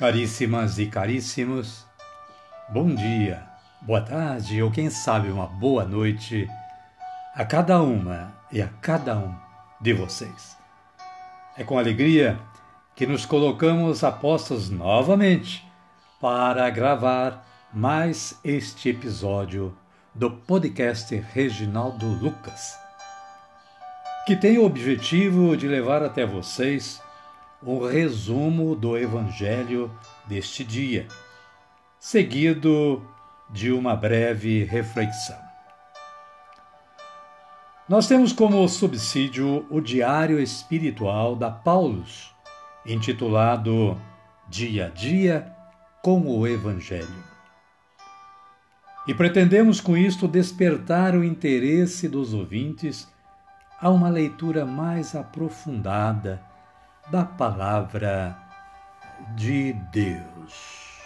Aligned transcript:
Caríssimas 0.00 0.78
e 0.78 0.86
caríssimos, 0.86 1.84
bom 2.70 2.94
dia, 2.94 3.42
boa 3.82 4.00
tarde 4.00 4.62
ou 4.62 4.70
quem 4.70 4.88
sabe 4.88 5.28
uma 5.28 5.46
boa 5.46 5.84
noite 5.84 6.48
a 7.34 7.44
cada 7.44 7.82
uma 7.82 8.32
e 8.50 8.62
a 8.62 8.68
cada 8.80 9.18
um 9.18 9.34
de 9.78 9.92
vocês. 9.92 10.56
É 11.54 11.62
com 11.62 11.78
alegria 11.78 12.40
que 12.96 13.06
nos 13.06 13.26
colocamos 13.26 14.02
a 14.02 14.10
postos 14.10 14.70
novamente 14.70 15.70
para 16.18 16.70
gravar 16.70 17.46
mais 17.70 18.40
este 18.42 18.88
episódio 18.88 19.76
do 20.14 20.30
podcast 20.30 21.14
Reginaldo 21.14 22.06
Lucas, 22.06 22.74
que 24.26 24.34
tem 24.34 24.56
o 24.56 24.64
objetivo 24.64 25.54
de 25.58 25.68
levar 25.68 26.02
até 26.02 26.24
vocês 26.24 27.02
um 27.62 27.86
resumo 27.86 28.74
do 28.74 28.96
Evangelho 28.96 29.90
deste 30.26 30.64
dia, 30.64 31.06
seguido 31.98 33.02
de 33.50 33.70
uma 33.70 33.94
breve 33.94 34.64
reflexão. 34.64 35.38
Nós 37.86 38.06
temos 38.06 38.32
como 38.32 38.66
subsídio 38.68 39.66
o 39.68 39.80
Diário 39.80 40.38
Espiritual 40.38 41.36
da 41.36 41.50
Paulus, 41.50 42.34
intitulado 42.86 44.00
Dia 44.48 44.86
a 44.86 44.88
Dia 44.88 45.52
com 46.02 46.20
o 46.26 46.46
Evangelho. 46.46 47.30
E 49.06 49.12
pretendemos 49.12 49.80
com 49.80 49.96
isto 49.96 50.28
despertar 50.28 51.14
o 51.14 51.24
interesse 51.24 52.08
dos 52.08 52.32
ouvintes 52.32 53.08
a 53.80 53.90
uma 53.90 54.08
leitura 54.08 54.64
mais 54.64 55.14
aprofundada 55.14 56.49
da 57.10 57.24
Palavra 57.24 58.38
de 59.34 59.72
Deus. 59.92 61.00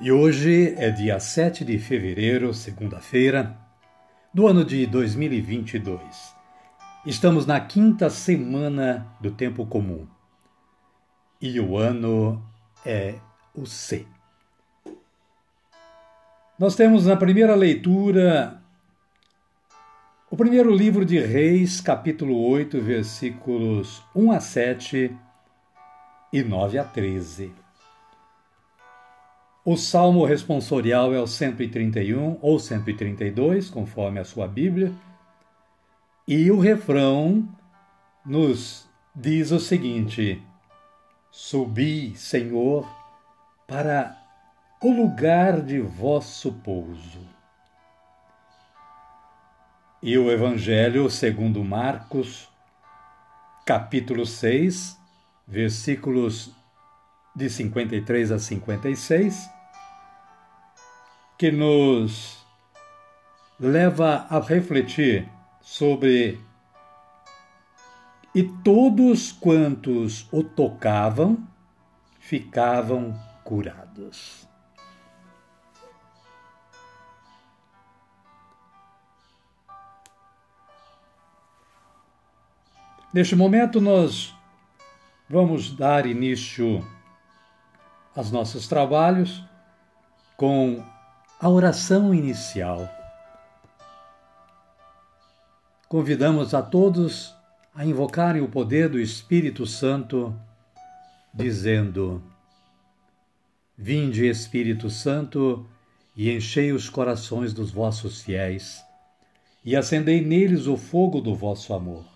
E 0.00 0.10
hoje 0.10 0.74
é 0.76 0.90
dia 0.90 1.20
7 1.20 1.64
de 1.64 1.78
fevereiro, 1.78 2.52
segunda-feira, 2.52 3.56
do 4.34 4.48
ano 4.48 4.64
de 4.64 4.86
2022. 4.86 6.34
Estamos 7.06 7.46
na 7.46 7.60
quinta 7.60 8.10
semana 8.10 9.06
do 9.20 9.30
tempo 9.30 9.64
comum. 9.66 10.04
E 11.40 11.60
o 11.60 11.78
ano 11.78 12.44
é 12.84 13.20
o 13.54 13.64
C. 13.66 14.04
Nós 16.58 16.74
temos 16.74 17.04
na 17.04 17.16
primeira 17.16 17.54
leitura 17.54 18.62
o 20.30 20.36
primeiro 20.38 20.74
livro 20.74 21.04
de 21.04 21.18
Reis, 21.18 21.82
capítulo 21.82 22.48
8, 22.48 22.80
versículos 22.80 24.02
1 24.14 24.32
a 24.32 24.40
7 24.40 25.14
e 26.32 26.42
9 26.42 26.78
a 26.78 26.84
13. 26.84 27.52
O 29.66 29.76
salmo 29.76 30.24
responsorial 30.24 31.12
é 31.12 31.20
o 31.20 31.26
131 31.26 32.38
ou 32.40 32.58
132, 32.58 33.68
conforme 33.68 34.18
a 34.18 34.24
sua 34.24 34.48
Bíblia, 34.48 34.94
e 36.26 36.50
o 36.50 36.58
refrão 36.58 37.46
nos 38.24 38.88
diz 39.14 39.50
o 39.50 39.60
seguinte: 39.60 40.42
Subi, 41.30 42.16
Senhor, 42.16 42.88
para 43.66 44.25
o 44.86 44.92
lugar 44.92 45.62
de 45.62 45.80
vosso 45.80 46.52
pouso. 46.52 47.18
E 50.00 50.16
o 50.16 50.30
Evangelho 50.30 51.10
segundo 51.10 51.64
Marcos, 51.64 52.48
capítulo 53.64 54.24
6, 54.24 54.96
versículos 55.44 56.52
de 57.34 57.50
53 57.50 58.30
a 58.30 58.38
56, 58.38 59.50
que 61.36 61.50
nos 61.50 62.46
leva 63.58 64.24
a 64.30 64.38
refletir 64.38 65.28
sobre 65.60 66.40
e 68.32 68.44
todos 68.62 69.32
quantos 69.32 70.28
o 70.30 70.44
tocavam 70.44 71.44
ficavam 72.20 73.18
curados. 73.42 74.45
Neste 83.16 83.34
momento, 83.34 83.80
nós 83.80 84.34
vamos 85.26 85.74
dar 85.74 86.04
início 86.04 86.86
aos 88.14 88.30
nossos 88.30 88.68
trabalhos 88.68 89.42
com 90.36 90.84
a 91.40 91.48
oração 91.48 92.12
inicial. 92.12 92.86
Convidamos 95.88 96.52
a 96.52 96.60
todos 96.60 97.34
a 97.74 97.86
invocarem 97.86 98.42
o 98.42 98.50
poder 98.50 98.90
do 98.90 99.00
Espírito 99.00 99.64
Santo, 99.64 100.38
dizendo: 101.32 102.22
Vinde, 103.78 104.26
Espírito 104.26 104.90
Santo, 104.90 105.66
e 106.14 106.30
enchei 106.30 106.70
os 106.70 106.90
corações 106.90 107.54
dos 107.54 107.70
vossos 107.70 108.20
fiéis, 108.20 108.84
e 109.64 109.74
acendei 109.74 110.22
neles 110.22 110.66
o 110.66 110.76
fogo 110.76 111.22
do 111.22 111.34
vosso 111.34 111.72
amor. 111.72 112.15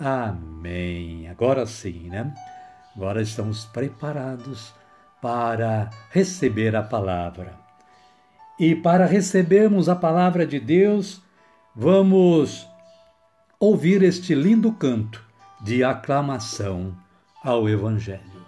Amém. 0.00 1.28
Agora 1.28 1.66
sim, 1.66 2.08
né? 2.08 2.32
Agora 2.96 3.20
estamos 3.20 3.66
preparados 3.66 4.72
para 5.20 5.90
receber 6.10 6.74
a 6.74 6.82
palavra. 6.82 7.54
E 8.58 8.74
para 8.74 9.04
recebermos 9.04 9.88
a 9.88 9.94
palavra 9.94 10.46
de 10.46 10.58
Deus, 10.58 11.22
vamos 11.76 12.66
ouvir 13.58 14.02
este 14.02 14.34
lindo 14.34 14.72
canto 14.72 15.22
de 15.60 15.84
aclamação 15.84 16.96
ao 17.44 17.68
Evangelho. 17.68 18.39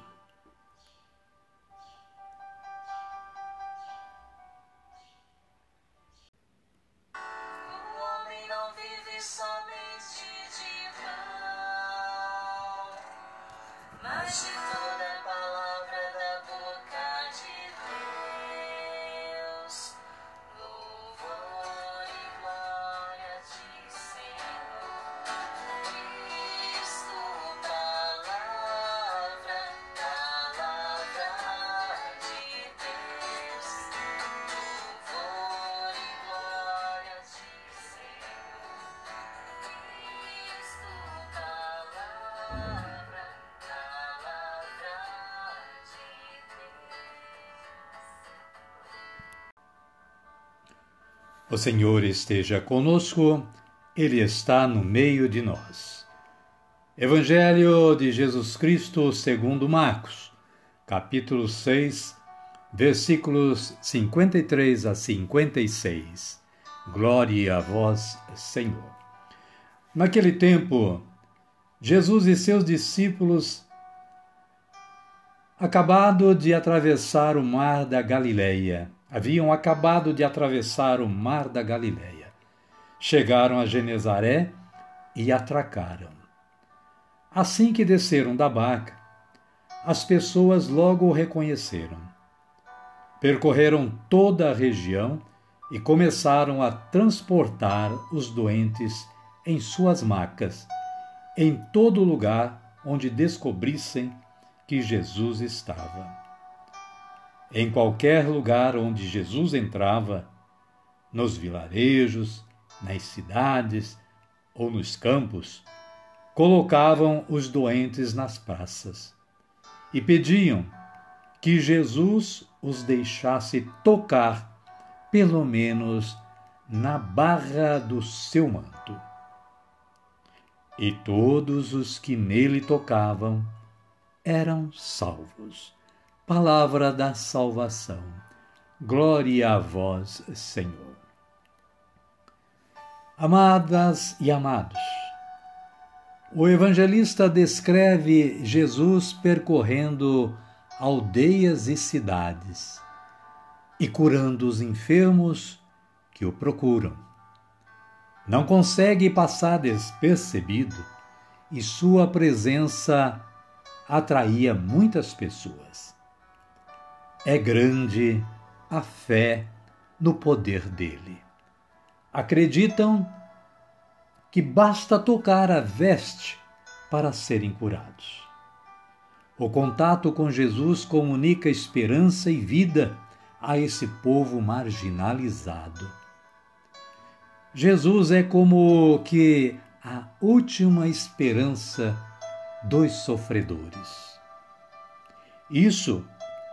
O 51.52 51.58
Senhor 51.58 52.02
esteja 52.02 52.62
conosco, 52.62 53.46
Ele 53.94 54.22
está 54.22 54.66
no 54.66 54.82
meio 54.82 55.28
de 55.28 55.42
nós. 55.42 56.06
Evangelho 56.96 57.94
de 57.94 58.10
Jesus 58.10 58.56
Cristo 58.56 59.12
segundo 59.12 59.68
Marcos, 59.68 60.32
capítulo 60.86 61.46
6, 61.46 62.16
versículos 62.72 63.76
53 63.82 64.86
a 64.86 64.94
56. 64.94 66.40
Glória 66.90 67.58
a 67.58 67.60
vós, 67.60 68.18
Senhor. 68.34 68.90
Naquele 69.94 70.32
tempo, 70.32 71.02
Jesus 71.82 72.26
e 72.28 72.34
seus 72.34 72.64
discípulos 72.64 73.62
acabado 75.60 76.34
de 76.34 76.54
atravessar 76.54 77.36
o 77.36 77.42
mar 77.42 77.84
da 77.84 78.00
Galileia. 78.00 78.90
Haviam 79.12 79.52
acabado 79.52 80.14
de 80.14 80.24
atravessar 80.24 80.98
o 80.98 81.06
mar 81.06 81.46
da 81.46 81.62
Galileia. 81.62 82.32
Chegaram 82.98 83.60
a 83.60 83.66
Genezaré 83.66 84.50
e 85.14 85.30
atracaram. 85.30 86.08
Assim 87.30 87.74
que 87.74 87.84
desceram 87.84 88.34
da 88.34 88.48
barca, 88.48 88.94
as 89.84 90.02
pessoas 90.02 90.66
logo 90.66 91.04
o 91.04 91.12
reconheceram. 91.12 91.98
Percorreram 93.20 93.92
toda 94.08 94.50
a 94.50 94.54
região 94.54 95.20
e 95.70 95.78
começaram 95.78 96.62
a 96.62 96.72
transportar 96.72 97.92
os 98.14 98.30
doentes 98.30 99.06
em 99.46 99.60
suas 99.60 100.02
macas, 100.02 100.66
em 101.36 101.62
todo 101.70 102.02
lugar 102.02 102.78
onde 102.82 103.10
descobrissem 103.10 104.10
que 104.66 104.80
Jesus 104.80 105.42
estava. 105.42 106.21
Em 107.54 107.70
qualquer 107.70 108.26
lugar 108.26 108.76
onde 108.76 109.06
Jesus 109.06 109.52
entrava, 109.52 110.26
nos 111.12 111.36
vilarejos, 111.36 112.42
nas 112.80 113.02
cidades 113.02 113.98
ou 114.54 114.70
nos 114.70 114.96
campos, 114.96 115.62
colocavam 116.34 117.26
os 117.28 117.50
doentes 117.50 118.14
nas 118.14 118.38
praças 118.38 119.14
e 119.92 120.00
pediam 120.00 120.64
que 121.42 121.60
Jesus 121.60 122.48
os 122.62 122.82
deixasse 122.82 123.68
tocar, 123.84 124.50
pelo 125.10 125.44
menos 125.44 126.16
na 126.66 126.96
barra 126.96 127.78
do 127.78 128.00
seu 128.00 128.48
manto. 128.48 128.98
E 130.78 130.90
todos 130.90 131.74
os 131.74 131.98
que 131.98 132.16
nele 132.16 132.62
tocavam 132.62 133.46
eram 134.24 134.72
salvos. 134.72 135.74
Palavra 136.24 136.92
da 136.92 137.14
salvação. 137.14 138.00
Glória 138.80 139.54
a 139.54 139.58
vós, 139.58 140.22
Senhor. 140.32 140.96
Amadas 143.18 144.14
e 144.20 144.30
amados, 144.30 144.78
o 146.32 146.48
evangelista 146.48 147.28
descreve 147.28 148.44
Jesus 148.44 149.12
percorrendo 149.12 150.38
aldeias 150.78 151.66
e 151.66 151.76
cidades 151.76 152.80
e 153.80 153.88
curando 153.88 154.46
os 154.46 154.60
enfermos 154.60 155.60
que 156.12 156.24
o 156.24 156.32
procuram. 156.32 156.96
Não 158.28 158.46
consegue 158.46 159.10
passar 159.10 159.58
despercebido 159.58 160.76
e 161.50 161.60
sua 161.60 162.06
presença 162.06 163.20
atraía 163.88 164.54
muitas 164.54 165.12
pessoas. 165.12 166.00
É 167.24 167.38
grande 167.38 168.24
a 168.68 168.82
fé 168.82 169.46
no 170.00 170.14
poder 170.14 170.68
dele. 170.68 171.18
Acreditam 172.12 173.08
que 174.28 174.42
basta 174.42 174.98
tocar 174.98 175.48
a 175.48 175.60
veste 175.60 176.36
para 176.90 177.12
serem 177.12 177.52
curados. 177.52 178.22
O 179.38 179.48
contato 179.48 180.10
com 180.10 180.32
Jesus 180.32 180.84
comunica 180.84 181.48
esperança 181.48 182.28
e 182.28 182.40
vida 182.40 182.98
a 183.40 183.56
esse 183.56 183.86
povo 183.86 184.42
marginalizado. 184.42 185.88
Jesus 187.54 188.10
é 188.10 188.24
como 188.24 189.00
que 189.04 189.56
a 189.84 190.08
última 190.20 190.88
esperança 190.88 191.96
dos 192.64 192.90
sofredores. 193.04 194.12
Isso 195.50 196.04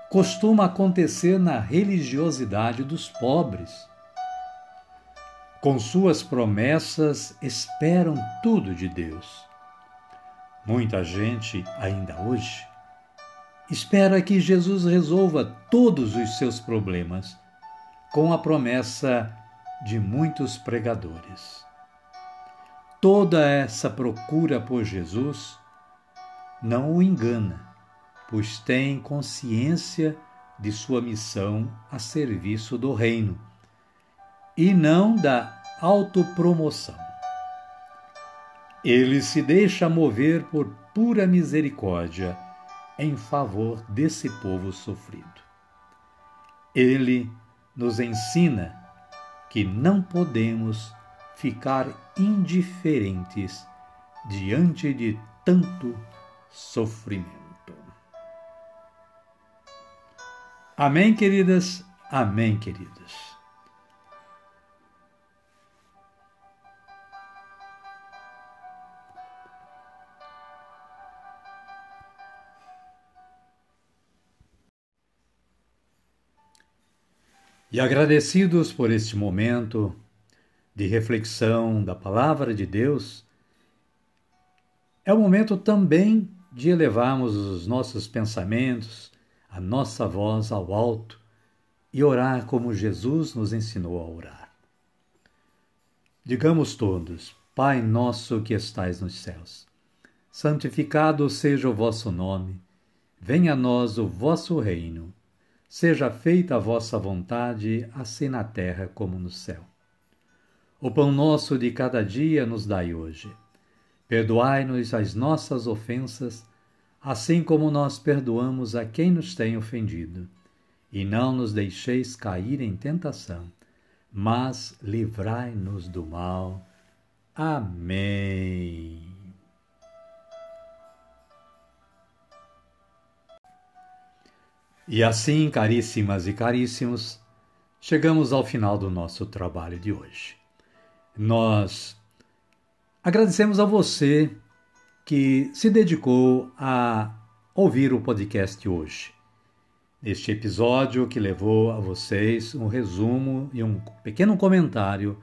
costuma 0.09 0.65
acontecer 0.65 1.39
na 1.39 1.59
religiosidade 1.59 2.83
dos 2.83 3.07
pobres 3.07 3.89
com 5.61 5.77
suas 5.77 6.23
promessas, 6.23 7.35
esperam 7.41 8.15
tudo 8.41 8.73
de 8.73 8.87
Deus. 8.87 9.45
Muita 10.65 11.03
gente, 11.03 11.65
ainda 11.77 12.15
hoje, 12.21 12.65
espera 13.69 14.21
que 14.21 14.39
Jesus 14.39 14.85
resolva 14.85 15.43
todos 15.69 16.15
os 16.15 16.37
seus 16.37 16.61
problemas 16.61 17.37
com 18.13 18.31
a 18.31 18.37
promessa 18.37 19.35
de 19.85 19.99
muitos 19.99 20.57
pregadores. 20.57 21.65
Toda 23.01 23.45
essa 23.45 23.89
procura 23.89 24.61
por 24.61 24.85
Jesus 24.85 25.57
não 26.61 26.93
o 26.93 27.03
engana, 27.03 27.68
pois 28.29 28.59
tem 28.59 28.99
consciência 28.99 30.15
de 30.59 30.71
sua 30.71 31.01
missão 31.01 31.71
a 31.91 31.97
serviço 31.97 32.77
do 32.77 32.93
Reino 32.93 33.39
e 34.55 34.73
não 34.73 35.15
da 35.15 35.61
autopromoção. 35.81 36.97
Ele 38.83 39.21
se 39.21 39.41
deixa 39.41 39.89
mover 39.89 40.43
por 40.45 40.67
pura 40.93 41.25
misericórdia 41.25 42.37
em 42.97 43.15
favor 43.17 43.83
desse 43.89 44.29
povo 44.41 44.71
sofrido. 44.71 45.41
Ele 46.75 47.31
nos 47.75 47.99
ensina 47.99 48.75
que 49.49 49.63
não 49.63 50.01
podemos 50.01 50.93
ficar 51.35 51.87
indiferentes 52.17 53.65
diante 54.29 54.93
de 54.93 55.17
tanto 55.45 55.97
sofrimento. 56.49 57.38
Amém, 60.81 61.13
queridas? 61.13 61.83
Amém, 62.09 62.57
queridos. 62.57 63.13
E 77.69 77.81
agradecidos 77.81 78.71
por 78.71 78.89
este 78.89 79.17
momento 79.17 79.93
de 80.73 80.87
reflexão 80.87 81.83
da 81.83 81.93
Palavra 81.93 82.53
de 82.53 82.65
Deus, 82.65 83.27
é 85.03 85.13
o 85.13 85.19
momento 85.19 85.57
também 85.57 86.31
de 86.53 86.69
elevarmos 86.69 87.35
os 87.35 87.67
nossos 87.67 88.07
pensamentos, 88.07 89.11
a 89.49 89.59
nossa 89.59 90.07
voz 90.07 90.51
ao 90.51 90.73
alto 90.73 91.19
e 91.91 92.03
orar 92.03 92.45
como 92.45 92.73
Jesus 92.73 93.33
nos 93.33 93.51
ensinou 93.51 93.99
a 93.99 94.07
orar. 94.07 94.53
Digamos 96.23 96.75
todos: 96.75 97.35
Pai 97.55 97.81
nosso 97.81 98.41
que 98.41 98.53
estais 98.53 99.01
nos 99.01 99.15
céus, 99.15 99.67
santificado 100.31 101.29
seja 101.29 101.69
o 101.69 101.73
vosso 101.73 102.11
nome, 102.11 102.61
venha 103.19 103.53
a 103.53 103.55
nós 103.55 103.97
o 103.97 104.07
vosso 104.07 104.59
reino 104.59 105.13
Seja 105.69 106.09
feita 106.09 106.55
a 106.55 106.59
vossa 106.59 106.97
vontade, 106.97 107.87
assim 107.93 108.27
na 108.27 108.43
terra 108.43 108.87
como 108.87 109.19
no 109.19 109.29
céu. 109.29 109.63
O 110.81 110.89
pão 110.89 111.11
nosso 111.11 111.59
de 111.59 111.69
cada 111.69 112.03
dia 112.03 112.43
nos 112.43 112.65
dai 112.65 112.91
hoje. 112.91 113.31
Perdoai-nos 114.07 114.95
as 114.95 115.13
nossas 115.13 115.67
ofensas, 115.67 116.43
assim 117.01 117.43
como 117.43 117.71
nós 117.71 117.97
perdoamos 117.97 118.75
a 118.75 118.85
quem 118.85 119.11
nos 119.11 119.35
tem 119.35 119.57
ofendido. 119.57 120.27
E 120.91 121.05
não 121.05 121.31
nos 121.31 121.53
deixeis 121.53 122.15
cair 122.15 122.61
em 122.61 122.75
tentação, 122.75 123.51
mas 124.11 124.75
livrai-nos 124.81 125.87
do 125.87 126.05
mal. 126.05 126.65
Amém. 127.35 129.09
E 134.87 135.03
assim, 135.03 135.51
caríssimas 135.51 136.25
e 136.25 136.33
caríssimos, 136.33 137.19
chegamos 137.79 138.33
ao 138.33 138.43
final 138.43 138.75
do 138.75 138.89
nosso 138.89 139.23
trabalho 139.27 139.79
de 139.79 139.93
hoje. 139.93 140.35
Nós 141.15 141.95
agradecemos 143.03 143.59
a 143.59 143.65
você 143.65 144.35
que 145.09 145.49
se 145.55 145.71
dedicou 145.71 146.51
a 146.55 147.11
ouvir 147.55 147.91
o 147.91 147.99
podcast 147.99 148.69
hoje. 148.69 149.11
Este 150.03 150.31
episódio 150.31 151.07
que 151.07 151.19
levou 151.19 151.71
a 151.71 151.79
vocês 151.79 152.53
um 152.53 152.67
resumo 152.67 153.49
e 153.51 153.63
um 153.63 153.79
pequeno 154.03 154.37
comentário 154.37 155.17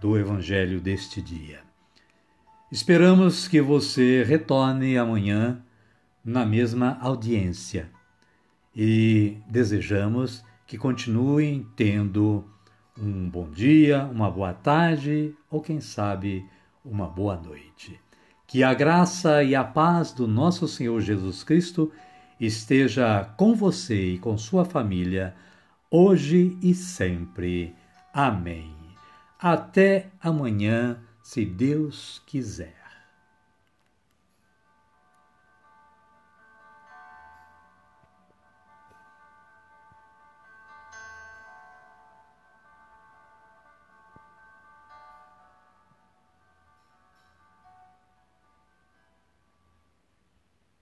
do 0.00 0.18
Evangelho 0.18 0.80
deste 0.80 1.20
dia. 1.20 1.60
Esperamos 2.72 3.46
que 3.46 3.60
você 3.60 4.24
retorne 4.24 4.96
amanhã 4.96 5.62
na 6.24 6.46
mesma 6.46 6.96
audiência 6.98 7.90
e 8.74 9.36
desejamos 9.46 10.42
que 10.66 10.78
continuem 10.78 11.66
tendo 11.76 12.46
um 12.98 13.28
bom 13.28 13.50
dia, 13.50 14.06
uma 14.06 14.30
boa 14.30 14.54
tarde 14.54 15.34
ou, 15.50 15.60
quem 15.60 15.82
sabe, 15.82 16.46
uma 16.82 17.06
boa 17.06 17.36
noite. 17.36 18.00
Que 18.48 18.62
a 18.62 18.72
graça 18.72 19.44
e 19.44 19.54
a 19.54 19.62
paz 19.62 20.10
do 20.10 20.26
nosso 20.26 20.66
Senhor 20.66 21.02
Jesus 21.02 21.44
Cristo 21.44 21.92
esteja 22.40 23.26
com 23.36 23.54
você 23.54 24.12
e 24.12 24.18
com 24.18 24.38
sua 24.38 24.64
família, 24.64 25.34
hoje 25.90 26.56
e 26.62 26.72
sempre. 26.72 27.74
Amém. 28.10 28.74
Até 29.38 30.06
amanhã, 30.18 30.98
se 31.22 31.44
Deus 31.44 32.22
quiser. 32.24 32.87